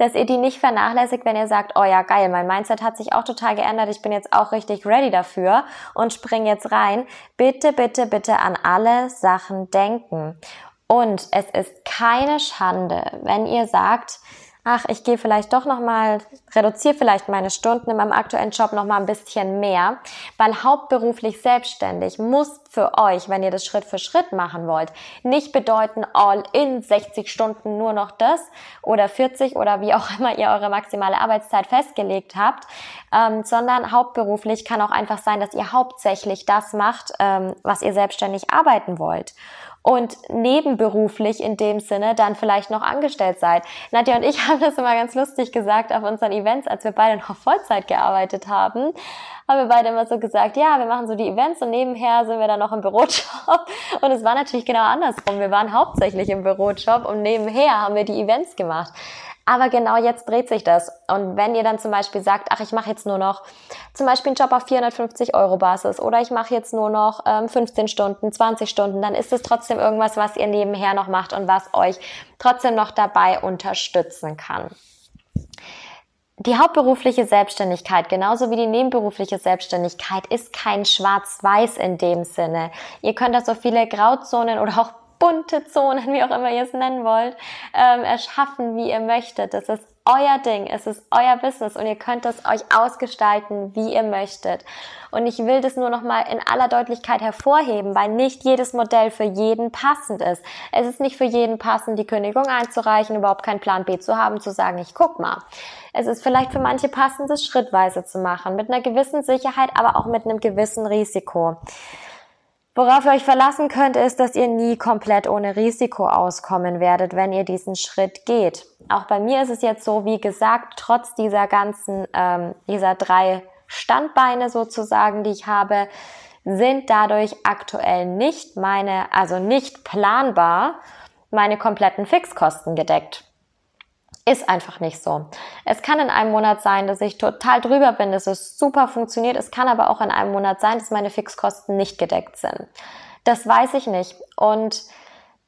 [0.02, 3.14] dass ihr die nicht vernachlässigt, wenn ihr sagt, oh ja, geil, mein Mindset hat sich
[3.14, 7.06] auch total geändert, ich bin jetzt auch richtig ready dafür und spring jetzt rein.
[7.38, 10.40] Bitte, bitte, bitte an alle Sachen denken.
[10.88, 14.20] Und es ist keine Schande, wenn ihr sagt,
[14.64, 16.20] ach, ich gehe vielleicht doch noch mal,
[16.54, 19.98] reduziere vielleicht meine Stunden in meinem aktuellen Job noch mal ein bisschen mehr,
[20.38, 24.94] weil hauptberuflich selbstständig muss für euch, wenn ihr das Schritt für Schritt machen wollt,
[25.24, 28.40] nicht bedeuten all in 60 Stunden nur noch das
[28.84, 32.68] oder 40 oder wie auch immer ihr eure maximale Arbeitszeit festgelegt habt,
[33.12, 37.94] ähm, sondern hauptberuflich kann auch einfach sein, dass ihr hauptsächlich das macht, ähm, was ihr
[37.94, 39.34] selbstständig arbeiten wollt
[39.84, 43.64] und nebenberuflich in dem Sinne dann vielleicht noch angestellt seid.
[43.92, 47.20] Nadja und ich haben das immer ganz lustig gesagt auf unseren Events, als wir beide
[47.20, 48.94] noch Vollzeit gearbeitet haben,
[49.48, 52.40] haben wir beide immer so gesagt, ja, wir machen so die Events und nebenher sind
[52.40, 53.10] wir dann noch im Bürojob.
[54.02, 55.40] Und es war natürlich genau andersrum.
[55.40, 58.94] Wir waren hauptsächlich im Bürojob und nebenher haben wir die Events gemacht.
[59.52, 60.90] Aber genau jetzt dreht sich das.
[61.10, 63.44] Und wenn ihr dann zum Beispiel sagt, ach, ich mache jetzt nur noch
[63.94, 67.50] zum Beispiel einen Job auf 450 Euro Basis oder ich mache jetzt nur noch ähm,
[67.50, 71.50] 15 Stunden, 20 Stunden, dann ist es trotzdem irgendwas, was ihr nebenher noch macht und
[71.50, 71.98] was euch
[72.40, 74.70] trotzdem noch dabei unterstützen kann.
[76.38, 82.72] Die hauptberufliche Selbstständigkeit, genauso wie die nebenberufliche Selbstständigkeit, ist kein Schwarz-Weiß in dem Sinne.
[83.02, 86.74] Ihr könnt da so viele Grauzonen oder auch bunte Zonen, wie auch immer ihr es
[86.74, 87.38] nennen wollt,
[87.76, 89.54] ähm, erschaffen, wie ihr möchtet.
[89.54, 93.94] Das ist euer Ding, es ist euer Business und ihr könnt es euch ausgestalten, wie
[93.94, 94.66] ihr möchtet.
[95.12, 99.12] Und ich will das nur noch mal in aller Deutlichkeit hervorheben, weil nicht jedes Modell
[99.12, 100.44] für jeden passend ist.
[100.72, 104.42] Es ist nicht für jeden passend, die Kündigung einzureichen, überhaupt keinen Plan B zu haben,
[104.42, 105.38] zu sagen, ich guck mal.
[105.94, 109.98] Es ist vielleicht für manche passend, das schrittweise zu machen, mit einer gewissen Sicherheit, aber
[109.98, 111.58] auch mit einem gewissen Risiko.
[112.74, 117.34] Worauf ihr euch verlassen könnt, ist, dass ihr nie komplett ohne Risiko auskommen werdet, wenn
[117.34, 118.66] ihr diesen Schritt geht.
[118.88, 123.44] Auch bei mir ist es jetzt so, wie gesagt, trotz dieser ganzen, ähm, dieser drei
[123.68, 125.90] Standbeine sozusagen, die ich habe,
[126.46, 130.76] sind dadurch aktuell nicht meine, also nicht planbar
[131.30, 133.31] meine kompletten Fixkosten gedeckt.
[134.26, 135.26] Ist einfach nicht so.
[135.66, 139.36] Es kann in einem Monat sein, dass ich total drüber bin, dass es super funktioniert.
[139.36, 142.68] Es kann aber auch in einem Monat sein, dass meine Fixkosten nicht gedeckt sind.
[143.24, 144.16] Das weiß ich nicht.
[144.36, 144.84] Und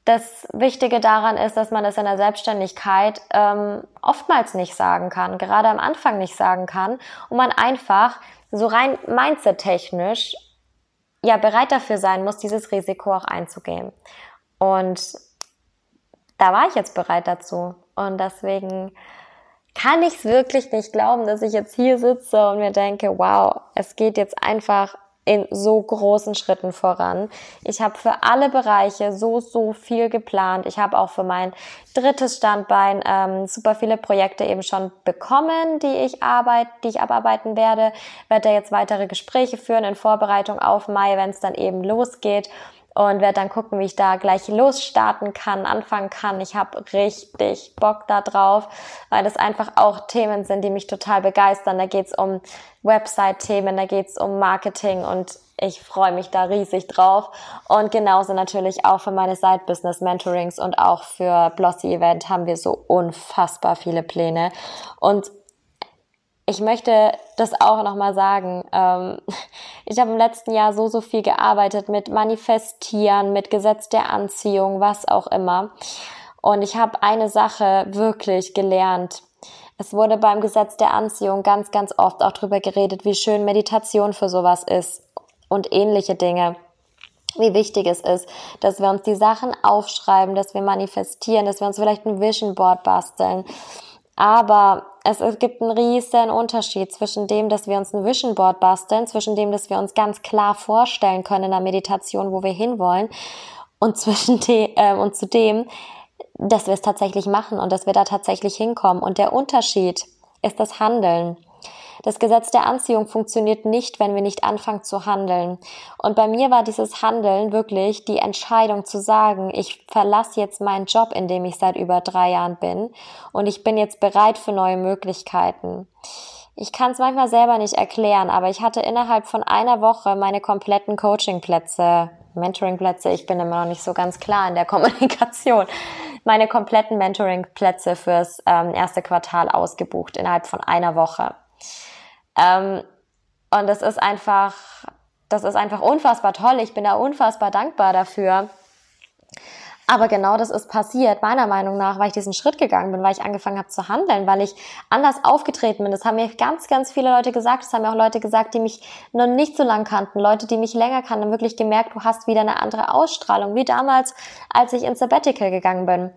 [0.05, 5.37] das Wichtige daran ist, dass man das in der Selbstständigkeit ähm, oftmals nicht sagen kann,
[5.37, 8.19] gerade am Anfang nicht sagen kann und man einfach
[8.51, 10.35] so rein mindset-technisch
[11.23, 13.93] ja bereit dafür sein muss, dieses Risiko auch einzugehen.
[14.57, 15.13] Und
[16.37, 17.75] da war ich jetzt bereit dazu.
[17.95, 18.91] Und deswegen
[19.75, 23.61] kann ich es wirklich nicht glauben, dass ich jetzt hier sitze und mir denke, wow,
[23.75, 27.29] es geht jetzt einfach in so großen Schritten voran.
[27.63, 30.65] Ich habe für alle Bereiche so, so viel geplant.
[30.65, 31.53] Ich habe auch für mein
[31.93, 37.55] drittes Standbein ähm, super viele Projekte eben schon bekommen, die ich arbeite, die ich abarbeiten
[37.55, 37.93] werde.
[38.27, 42.49] Werde jetzt weitere Gespräche führen in Vorbereitung auf Mai, wenn es dann eben losgeht
[42.95, 46.41] und werde dann gucken, wie ich da gleich losstarten kann, anfangen kann.
[46.41, 48.67] Ich habe richtig Bock da drauf,
[49.09, 51.77] weil das einfach auch Themen sind, die mich total begeistern.
[51.77, 52.41] Da geht's um
[52.83, 57.29] Website-Themen, da geht's um Marketing und ich freue mich da riesig drauf.
[57.67, 62.71] Und genauso natürlich auch für meine Side-Business-Mentorings und auch für Blossy Event haben wir so
[62.87, 64.51] unfassbar viele Pläne.
[64.99, 65.31] Und
[66.45, 68.63] ich möchte das auch nochmal sagen.
[68.71, 69.17] Ähm,
[69.85, 74.79] ich habe im letzten Jahr so, so viel gearbeitet mit Manifestieren, mit Gesetz der Anziehung,
[74.79, 75.71] was auch immer.
[76.41, 79.23] Und ich habe eine Sache wirklich gelernt.
[79.77, 84.13] Es wurde beim Gesetz der Anziehung ganz, ganz oft auch drüber geredet, wie schön Meditation
[84.13, 85.01] für sowas ist
[85.49, 86.55] und ähnliche Dinge.
[87.35, 88.27] Wie wichtig es ist,
[88.59, 92.53] dass wir uns die Sachen aufschreiben, dass wir manifestieren, dass wir uns vielleicht ein Vision
[92.53, 93.43] Board basteln,
[94.15, 98.59] aber es, es gibt einen riesen Unterschied zwischen dem, dass wir uns ein Vision Board
[98.59, 102.53] basteln, zwischen dem, dass wir uns ganz klar vorstellen können in der Meditation, wo wir
[102.53, 103.09] hinwollen,
[103.79, 105.67] und zwischen dem, äh, und zu dem,
[106.35, 109.03] dass wir es tatsächlich machen und dass wir da tatsächlich hinkommen.
[109.03, 110.05] Und der Unterschied
[110.41, 111.37] ist das Handeln.
[112.01, 115.59] Das Gesetz der Anziehung funktioniert nicht, wenn wir nicht anfangen zu handeln.
[115.97, 120.85] Und bei mir war dieses Handeln wirklich die Entscheidung zu sagen, ich verlasse jetzt meinen
[120.85, 122.89] Job, in dem ich seit über drei Jahren bin,
[123.31, 125.87] und ich bin jetzt bereit für neue Möglichkeiten.
[126.55, 130.39] Ich kann es manchmal selber nicht erklären, aber ich hatte innerhalb von einer Woche meine
[130.39, 135.65] kompletten Coachingplätze, Mentoringplätze, ich bin immer noch nicht so ganz klar in der Kommunikation,
[136.25, 141.35] meine kompletten Mentoringplätze fürs ähm, erste Quartal ausgebucht innerhalb von einer Woche.
[142.37, 142.83] Ähm,
[143.51, 144.53] und das ist einfach,
[145.29, 146.59] das ist einfach unfassbar toll.
[146.59, 148.49] Ich bin da unfassbar dankbar dafür.
[149.85, 153.11] Aber genau das ist passiert, meiner Meinung nach, weil ich diesen Schritt gegangen bin, weil
[153.11, 154.55] ich angefangen habe zu handeln, weil ich
[154.89, 155.91] anders aufgetreten bin.
[155.91, 157.63] Das haben mir ganz, ganz viele Leute gesagt.
[157.63, 160.19] Das haben mir auch Leute gesagt, die mich noch nicht so lang kannten.
[160.19, 163.65] Leute, die mich länger kannten, haben wirklich gemerkt, du hast wieder eine andere Ausstrahlung, wie
[163.65, 164.15] damals,
[164.49, 166.11] als ich ins Sabbatical gegangen bin.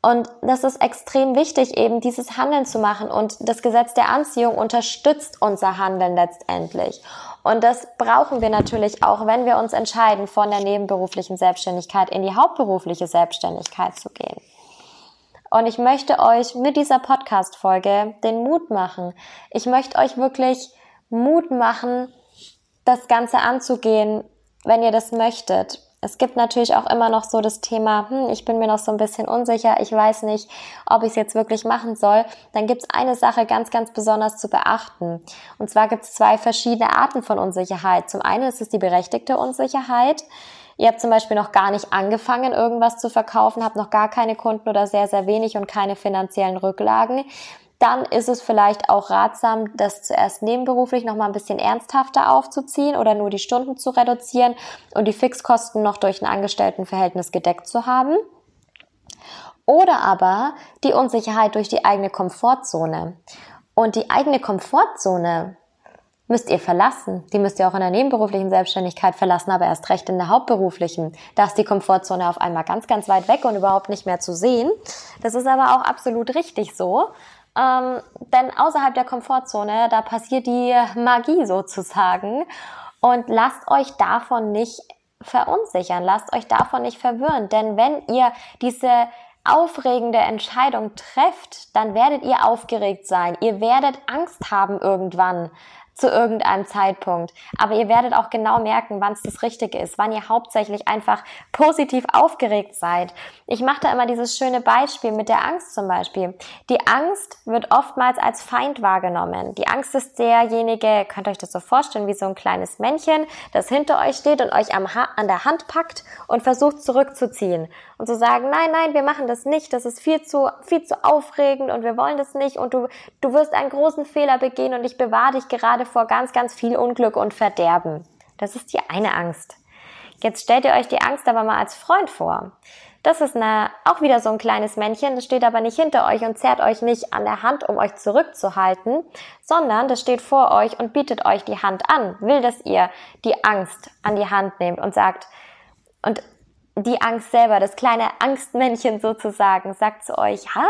[0.00, 3.10] Und das ist extrem wichtig, eben dieses Handeln zu machen.
[3.10, 7.02] Und das Gesetz der Anziehung unterstützt unser Handeln letztendlich.
[7.42, 12.22] Und das brauchen wir natürlich auch, wenn wir uns entscheiden, von der nebenberuflichen Selbstständigkeit in
[12.22, 14.40] die hauptberufliche Selbstständigkeit zu gehen.
[15.50, 19.14] Und ich möchte euch mit dieser Podcast-Folge den Mut machen.
[19.50, 20.70] Ich möchte euch wirklich
[21.08, 22.12] Mut machen,
[22.84, 24.22] das Ganze anzugehen,
[24.64, 28.44] wenn ihr das möchtet es gibt natürlich auch immer noch so das Thema, hm, ich
[28.44, 30.48] bin mir noch so ein bisschen unsicher, ich weiß nicht,
[30.86, 32.24] ob ich es jetzt wirklich machen soll.
[32.52, 35.20] Dann gibt es eine Sache ganz, ganz besonders zu beachten.
[35.58, 38.08] Und zwar gibt es zwei verschiedene Arten von Unsicherheit.
[38.10, 40.22] Zum einen ist es die berechtigte Unsicherheit.
[40.76, 44.36] Ihr habt zum Beispiel noch gar nicht angefangen, irgendwas zu verkaufen, habt noch gar keine
[44.36, 47.24] Kunden oder sehr, sehr wenig und keine finanziellen Rücklagen
[47.78, 52.96] dann ist es vielleicht auch ratsam, das zuerst nebenberuflich noch mal ein bisschen ernsthafter aufzuziehen
[52.96, 54.54] oder nur die Stunden zu reduzieren
[54.94, 58.16] und die Fixkosten noch durch ein Angestelltenverhältnis gedeckt zu haben.
[59.64, 63.16] Oder aber die Unsicherheit durch die eigene Komfortzone.
[63.74, 65.56] Und die eigene Komfortzone
[66.28, 67.24] müsst ihr verlassen.
[67.32, 71.16] Die müsst ihr auch in der nebenberuflichen Selbstständigkeit verlassen, aber erst recht in der hauptberuflichen.
[71.34, 74.34] Da ist die Komfortzone auf einmal ganz, ganz weit weg und überhaupt nicht mehr zu
[74.34, 74.70] sehen.
[75.22, 77.08] Das ist aber auch absolut richtig so.
[77.58, 78.00] Ähm,
[78.32, 82.44] denn außerhalb der Komfortzone, da passiert die Magie sozusagen.
[83.00, 84.80] Und lasst euch davon nicht
[85.22, 87.48] verunsichern, lasst euch davon nicht verwirren.
[87.48, 89.08] Denn wenn ihr diese
[89.44, 93.36] aufregende Entscheidung trefft, dann werdet ihr aufgeregt sein.
[93.40, 95.50] Ihr werdet Angst haben irgendwann
[95.98, 97.34] zu irgendeinem Zeitpunkt.
[97.58, 101.24] Aber ihr werdet auch genau merken, wann es das Richtige ist, wann ihr hauptsächlich einfach
[101.52, 103.12] positiv aufgeregt seid.
[103.46, 106.34] Ich mache da immer dieses schöne Beispiel mit der Angst zum Beispiel.
[106.70, 109.54] Die Angst wird oftmals als Feind wahrgenommen.
[109.54, 113.26] Die Angst ist derjenige, könnt ihr euch das so vorstellen, wie so ein kleines Männchen,
[113.52, 117.68] das hinter euch steht und euch am ha an der Hand packt und versucht zurückzuziehen
[117.98, 121.04] und zu sagen, nein, nein, wir machen das nicht, das ist viel zu, viel zu
[121.04, 122.86] aufregend und wir wollen das nicht und du,
[123.20, 126.76] du wirst einen großen Fehler begehen und ich bewahre dich gerade vor ganz, ganz viel
[126.76, 128.04] Unglück und Verderben.
[128.38, 129.56] Das ist die eine Angst.
[130.22, 132.52] Jetzt stellt ihr euch die Angst aber mal als Freund vor.
[133.02, 136.22] Das ist eine, auch wieder so ein kleines Männchen, das steht aber nicht hinter euch
[136.22, 139.04] und zerrt euch nicht an der Hand, um euch zurückzuhalten,
[139.42, 142.90] sondern das steht vor euch und bietet euch die Hand an, will, dass ihr
[143.24, 145.28] die Angst an die Hand nehmt und sagt,
[146.04, 146.22] und
[146.82, 150.64] die Angst selber, das kleine Angstmännchen sozusagen, sagt zu euch, ja,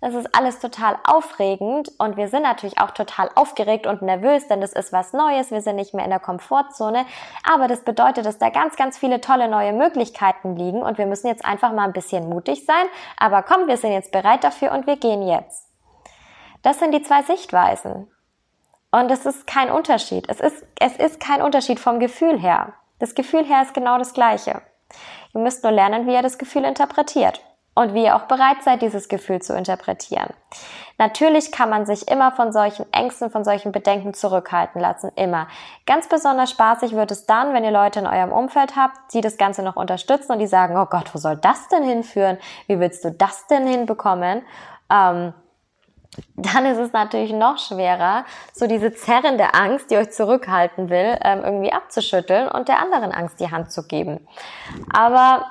[0.00, 4.62] das ist alles total aufregend und wir sind natürlich auch total aufgeregt und nervös, denn
[4.62, 7.04] das ist was Neues, wir sind nicht mehr in der Komfortzone,
[7.44, 11.26] aber das bedeutet, dass da ganz, ganz viele tolle neue Möglichkeiten liegen und wir müssen
[11.26, 12.86] jetzt einfach mal ein bisschen mutig sein,
[13.18, 15.68] aber komm, wir sind jetzt bereit dafür und wir gehen jetzt.
[16.62, 18.10] Das sind die zwei Sichtweisen.
[18.92, 20.28] Und es ist kein Unterschied.
[20.28, 22.72] Es ist, es ist kein Unterschied vom Gefühl her.
[22.98, 24.62] Das Gefühl her ist genau das gleiche.
[25.34, 27.40] Ihr müsst nur lernen, wie ihr das Gefühl interpretiert
[27.74, 30.30] und wie ihr auch bereit seid, dieses Gefühl zu interpretieren.
[30.98, 35.48] Natürlich kann man sich immer von solchen Ängsten, von solchen Bedenken zurückhalten lassen, immer.
[35.86, 39.38] Ganz besonders spaßig wird es dann, wenn ihr Leute in eurem Umfeld habt, die das
[39.38, 42.38] Ganze noch unterstützen und die sagen, oh Gott, wo soll das denn hinführen?
[42.66, 44.42] Wie willst du das denn hinbekommen?
[44.90, 45.32] Ähm,
[46.36, 51.42] dann ist es natürlich noch schwerer, so diese zerrende Angst, die euch zurückhalten will, ähm,
[51.44, 54.26] irgendwie abzuschütteln und der anderen Angst die Hand zu geben.
[54.92, 55.46] Aber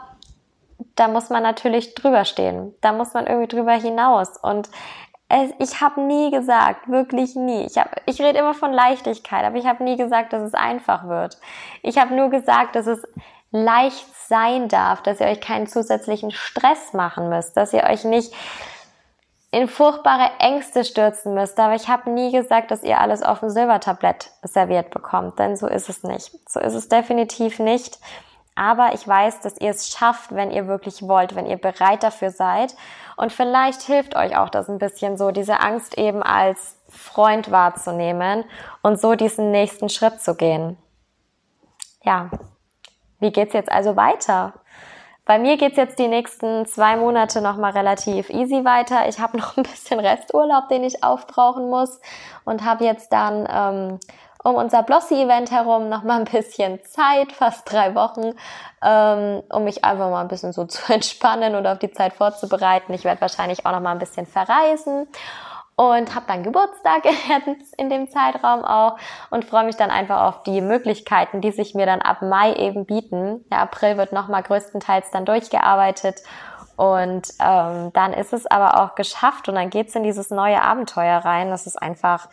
[0.96, 2.74] da muss man natürlich drüber stehen.
[2.82, 4.38] Da muss man irgendwie drüber hinaus.
[4.38, 4.70] Und
[5.60, 7.66] ich habe nie gesagt, wirklich nie.
[7.66, 11.08] Ich, hab, ich rede immer von Leichtigkeit, aber ich habe nie gesagt, dass es einfach
[11.08, 11.38] wird.
[11.84, 13.02] Ich habe nur gesagt, dass es
[13.52, 18.34] leicht sein darf, dass ihr euch keinen zusätzlichen Stress machen müsst, dass ihr euch nicht
[19.52, 21.60] in furchtbare Ängste stürzen müsst.
[21.60, 25.68] Aber ich habe nie gesagt, dass ihr alles auf dem Silbertablett serviert bekommt, denn so
[25.68, 26.32] ist es nicht.
[26.48, 28.00] So ist es definitiv nicht.
[28.56, 32.30] Aber ich weiß, dass ihr es schafft, wenn ihr wirklich wollt, wenn ihr bereit dafür
[32.30, 32.76] seid.
[33.16, 38.44] Und vielleicht hilft euch auch das ein bisschen so, diese Angst eben als Freund wahrzunehmen
[38.82, 40.78] und so diesen nächsten Schritt zu gehen.
[42.04, 42.30] Ja,
[43.20, 44.54] wie geht's jetzt also weiter?
[45.30, 49.08] Bei mir geht's jetzt die nächsten zwei Monate nochmal relativ easy weiter.
[49.08, 52.02] Ich habe noch ein bisschen Resturlaub, den ich aufbrauchen muss
[52.46, 54.00] und habe jetzt dann ähm,
[54.44, 58.34] um unser Blossy-Event herum nochmal ein bisschen Zeit, fast drei Wochen,
[58.84, 62.92] ähm, um mich einfach mal ein bisschen so zu entspannen und auf die Zeit vorzubereiten.
[62.96, 65.08] Ich werde wahrscheinlich auch nochmal ein bisschen verreisen
[65.80, 67.04] und habe dann Geburtstag
[67.78, 68.98] in dem Zeitraum auch
[69.30, 72.86] und freue mich dann einfach auf die Möglichkeiten, die sich mir dann ab Mai eben
[72.86, 73.46] bieten.
[73.50, 76.22] Der April wird nochmal größtenteils dann durchgearbeitet
[76.76, 81.20] und ähm, dann ist es aber auch geschafft und dann geht's in dieses neue Abenteuer
[81.20, 81.50] rein.
[81.50, 82.28] Das ist einfach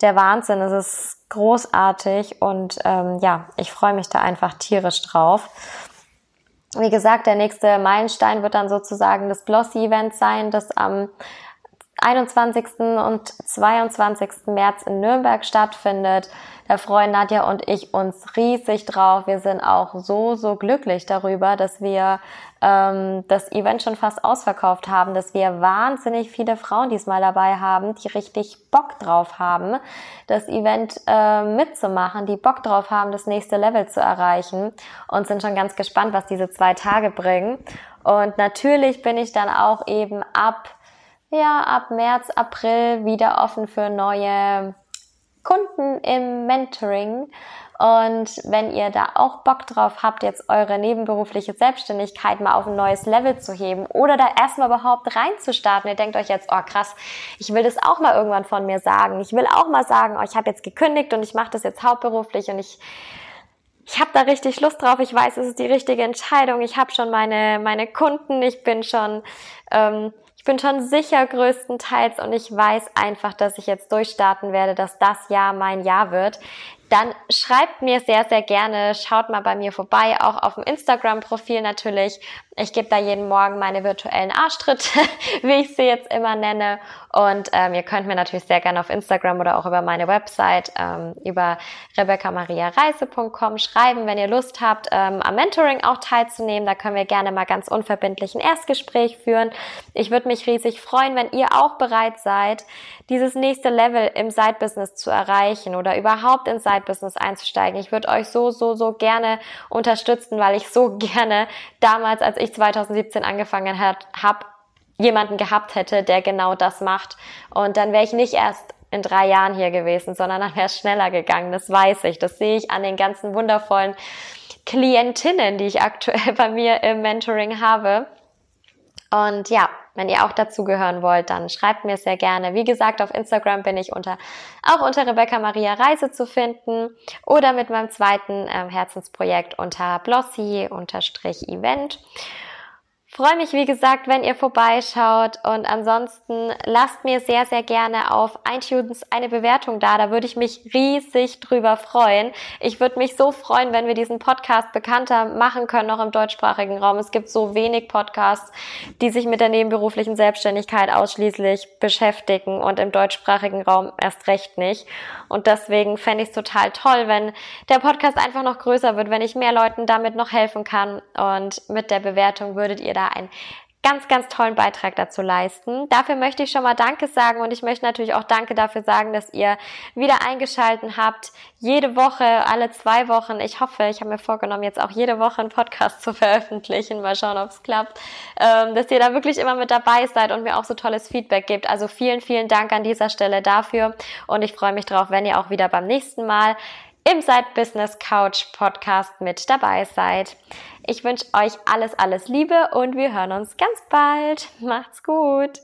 [0.00, 0.60] der Wahnsinn.
[0.60, 5.48] Es ist großartig und ähm, ja, ich freue mich da einfach tierisch drauf.
[6.76, 11.08] Wie gesagt, der nächste Meilenstein wird dann sozusagen das Blossy-Event sein, das am
[12.04, 12.80] 21.
[12.80, 14.30] und 22.
[14.46, 16.28] März in Nürnberg stattfindet.
[16.68, 19.26] Da freuen Nadja und ich uns riesig drauf.
[19.26, 22.20] Wir sind auch so, so glücklich darüber, dass wir
[22.60, 27.94] ähm, das Event schon fast ausverkauft haben, dass wir wahnsinnig viele Frauen diesmal dabei haben,
[27.94, 29.78] die richtig Bock drauf haben,
[30.26, 34.72] das Event äh, mitzumachen, die Bock drauf haben, das nächste Level zu erreichen
[35.08, 37.58] und sind schon ganz gespannt, was diese zwei Tage bringen.
[38.02, 40.68] Und natürlich bin ich dann auch eben ab
[41.34, 44.74] ja ab März, April wieder offen für neue
[45.42, 47.30] Kunden im Mentoring.
[47.78, 52.76] Und wenn ihr da auch Bock drauf habt, jetzt eure nebenberufliche Selbstständigkeit mal auf ein
[52.76, 56.94] neues Level zu heben oder da erstmal überhaupt reinzustarten, ihr denkt euch jetzt, oh krass,
[57.38, 59.20] ich will das auch mal irgendwann von mir sagen.
[59.20, 61.82] Ich will auch mal sagen, oh, ich habe jetzt gekündigt und ich mache das jetzt
[61.82, 62.78] hauptberuflich und ich
[63.86, 64.98] ich habe da richtig Lust drauf.
[65.00, 66.62] Ich weiß, es ist die richtige Entscheidung.
[66.62, 68.40] Ich habe schon meine meine Kunden.
[68.40, 69.22] Ich bin schon
[69.70, 74.74] ähm, ich bin schon sicher größtenteils und ich weiß einfach, dass ich jetzt durchstarten werde,
[74.74, 76.38] dass das Jahr mein Jahr wird
[76.94, 81.60] dann schreibt mir sehr, sehr gerne, schaut mal bei mir vorbei, auch auf dem Instagram-Profil
[81.60, 82.20] natürlich.
[82.56, 85.00] Ich gebe da jeden Morgen meine virtuellen Arschtritte,
[85.42, 86.78] wie ich sie jetzt immer nenne.
[87.12, 90.72] Und ähm, ihr könnt mir natürlich sehr gerne auf Instagram oder auch über meine Website
[90.78, 91.58] ähm, über
[91.96, 96.64] rebecca-maria-reise.com schreiben, wenn ihr Lust habt, ähm, am Mentoring auch teilzunehmen.
[96.64, 99.50] Da können wir gerne mal ganz unverbindlich ein Erstgespräch führen.
[99.92, 102.64] Ich würde mich riesig freuen, wenn ihr auch bereit seid,
[103.10, 107.78] dieses nächste Level im Side-Business zu erreichen oder überhaupt ins Side-Business einzusteigen.
[107.78, 109.38] Ich würde euch so, so, so gerne
[109.68, 111.48] unterstützen, weil ich so gerne
[111.80, 114.38] damals, als ich 2017 angefangen habe,
[114.96, 117.16] jemanden gehabt hätte, der genau das macht.
[117.52, 120.78] Und dann wäre ich nicht erst in drei Jahren hier gewesen, sondern dann wäre es
[120.78, 121.52] schneller gegangen.
[121.52, 122.18] Das weiß ich.
[122.18, 123.94] Das sehe ich an den ganzen wundervollen
[124.66, 128.06] Klientinnen, die ich aktuell bei mir im Mentoring habe.
[129.10, 132.54] Und ja, wenn ihr auch dazu gehören wollt, dann schreibt mir sehr gerne.
[132.54, 134.18] Wie gesagt, auf Instagram bin ich unter,
[134.62, 136.90] auch unter Rebecca Maria Reise zu finden
[137.24, 142.00] oder mit meinem zweiten äh, Herzensprojekt unter Blossy-Event.
[143.16, 148.40] Freue mich, wie gesagt, wenn ihr vorbeischaut und ansonsten lasst mir sehr, sehr gerne auf
[148.52, 149.98] iTunes eine Bewertung da.
[149.98, 152.32] Da würde ich mich riesig drüber freuen.
[152.58, 156.76] Ich würde mich so freuen, wenn wir diesen Podcast bekannter machen können, noch im deutschsprachigen
[156.76, 156.98] Raum.
[156.98, 158.50] Es gibt so wenig Podcasts,
[159.00, 164.88] die sich mit der nebenberuflichen Selbstständigkeit ausschließlich beschäftigen und im deutschsprachigen Raum erst recht nicht.
[165.28, 167.32] Und deswegen fände ich es total toll, wenn
[167.68, 171.00] der Podcast einfach noch größer wird, wenn ich mehr Leuten damit noch helfen kann.
[171.16, 173.28] Und mit der Bewertung würdet ihr da einen
[173.84, 175.88] ganz, ganz tollen Beitrag dazu leisten.
[175.90, 179.12] Dafür möchte ich schon mal Danke sagen und ich möchte natürlich auch Danke dafür sagen,
[179.12, 179.58] dass ihr
[179.94, 181.32] wieder eingeschalten habt.
[181.58, 183.40] Jede Woche, alle zwei Wochen.
[183.40, 187.02] Ich hoffe, ich habe mir vorgenommen, jetzt auch jede Woche einen Podcast zu veröffentlichen.
[187.02, 188.00] Mal schauen, ob es klappt.
[188.40, 191.46] Ähm, dass ihr da wirklich immer mit dabei seid und mir auch so tolles Feedback
[191.46, 191.68] gebt.
[191.68, 193.94] Also vielen, vielen Dank an dieser Stelle dafür
[194.26, 196.56] und ich freue mich drauf, wenn ihr auch wieder beim nächsten Mal
[197.10, 200.36] im Side Business Couch Podcast mit dabei seid.
[200.86, 204.48] Ich wünsche euch alles, alles Liebe und wir hören uns ganz bald.
[204.60, 205.60] Macht's gut.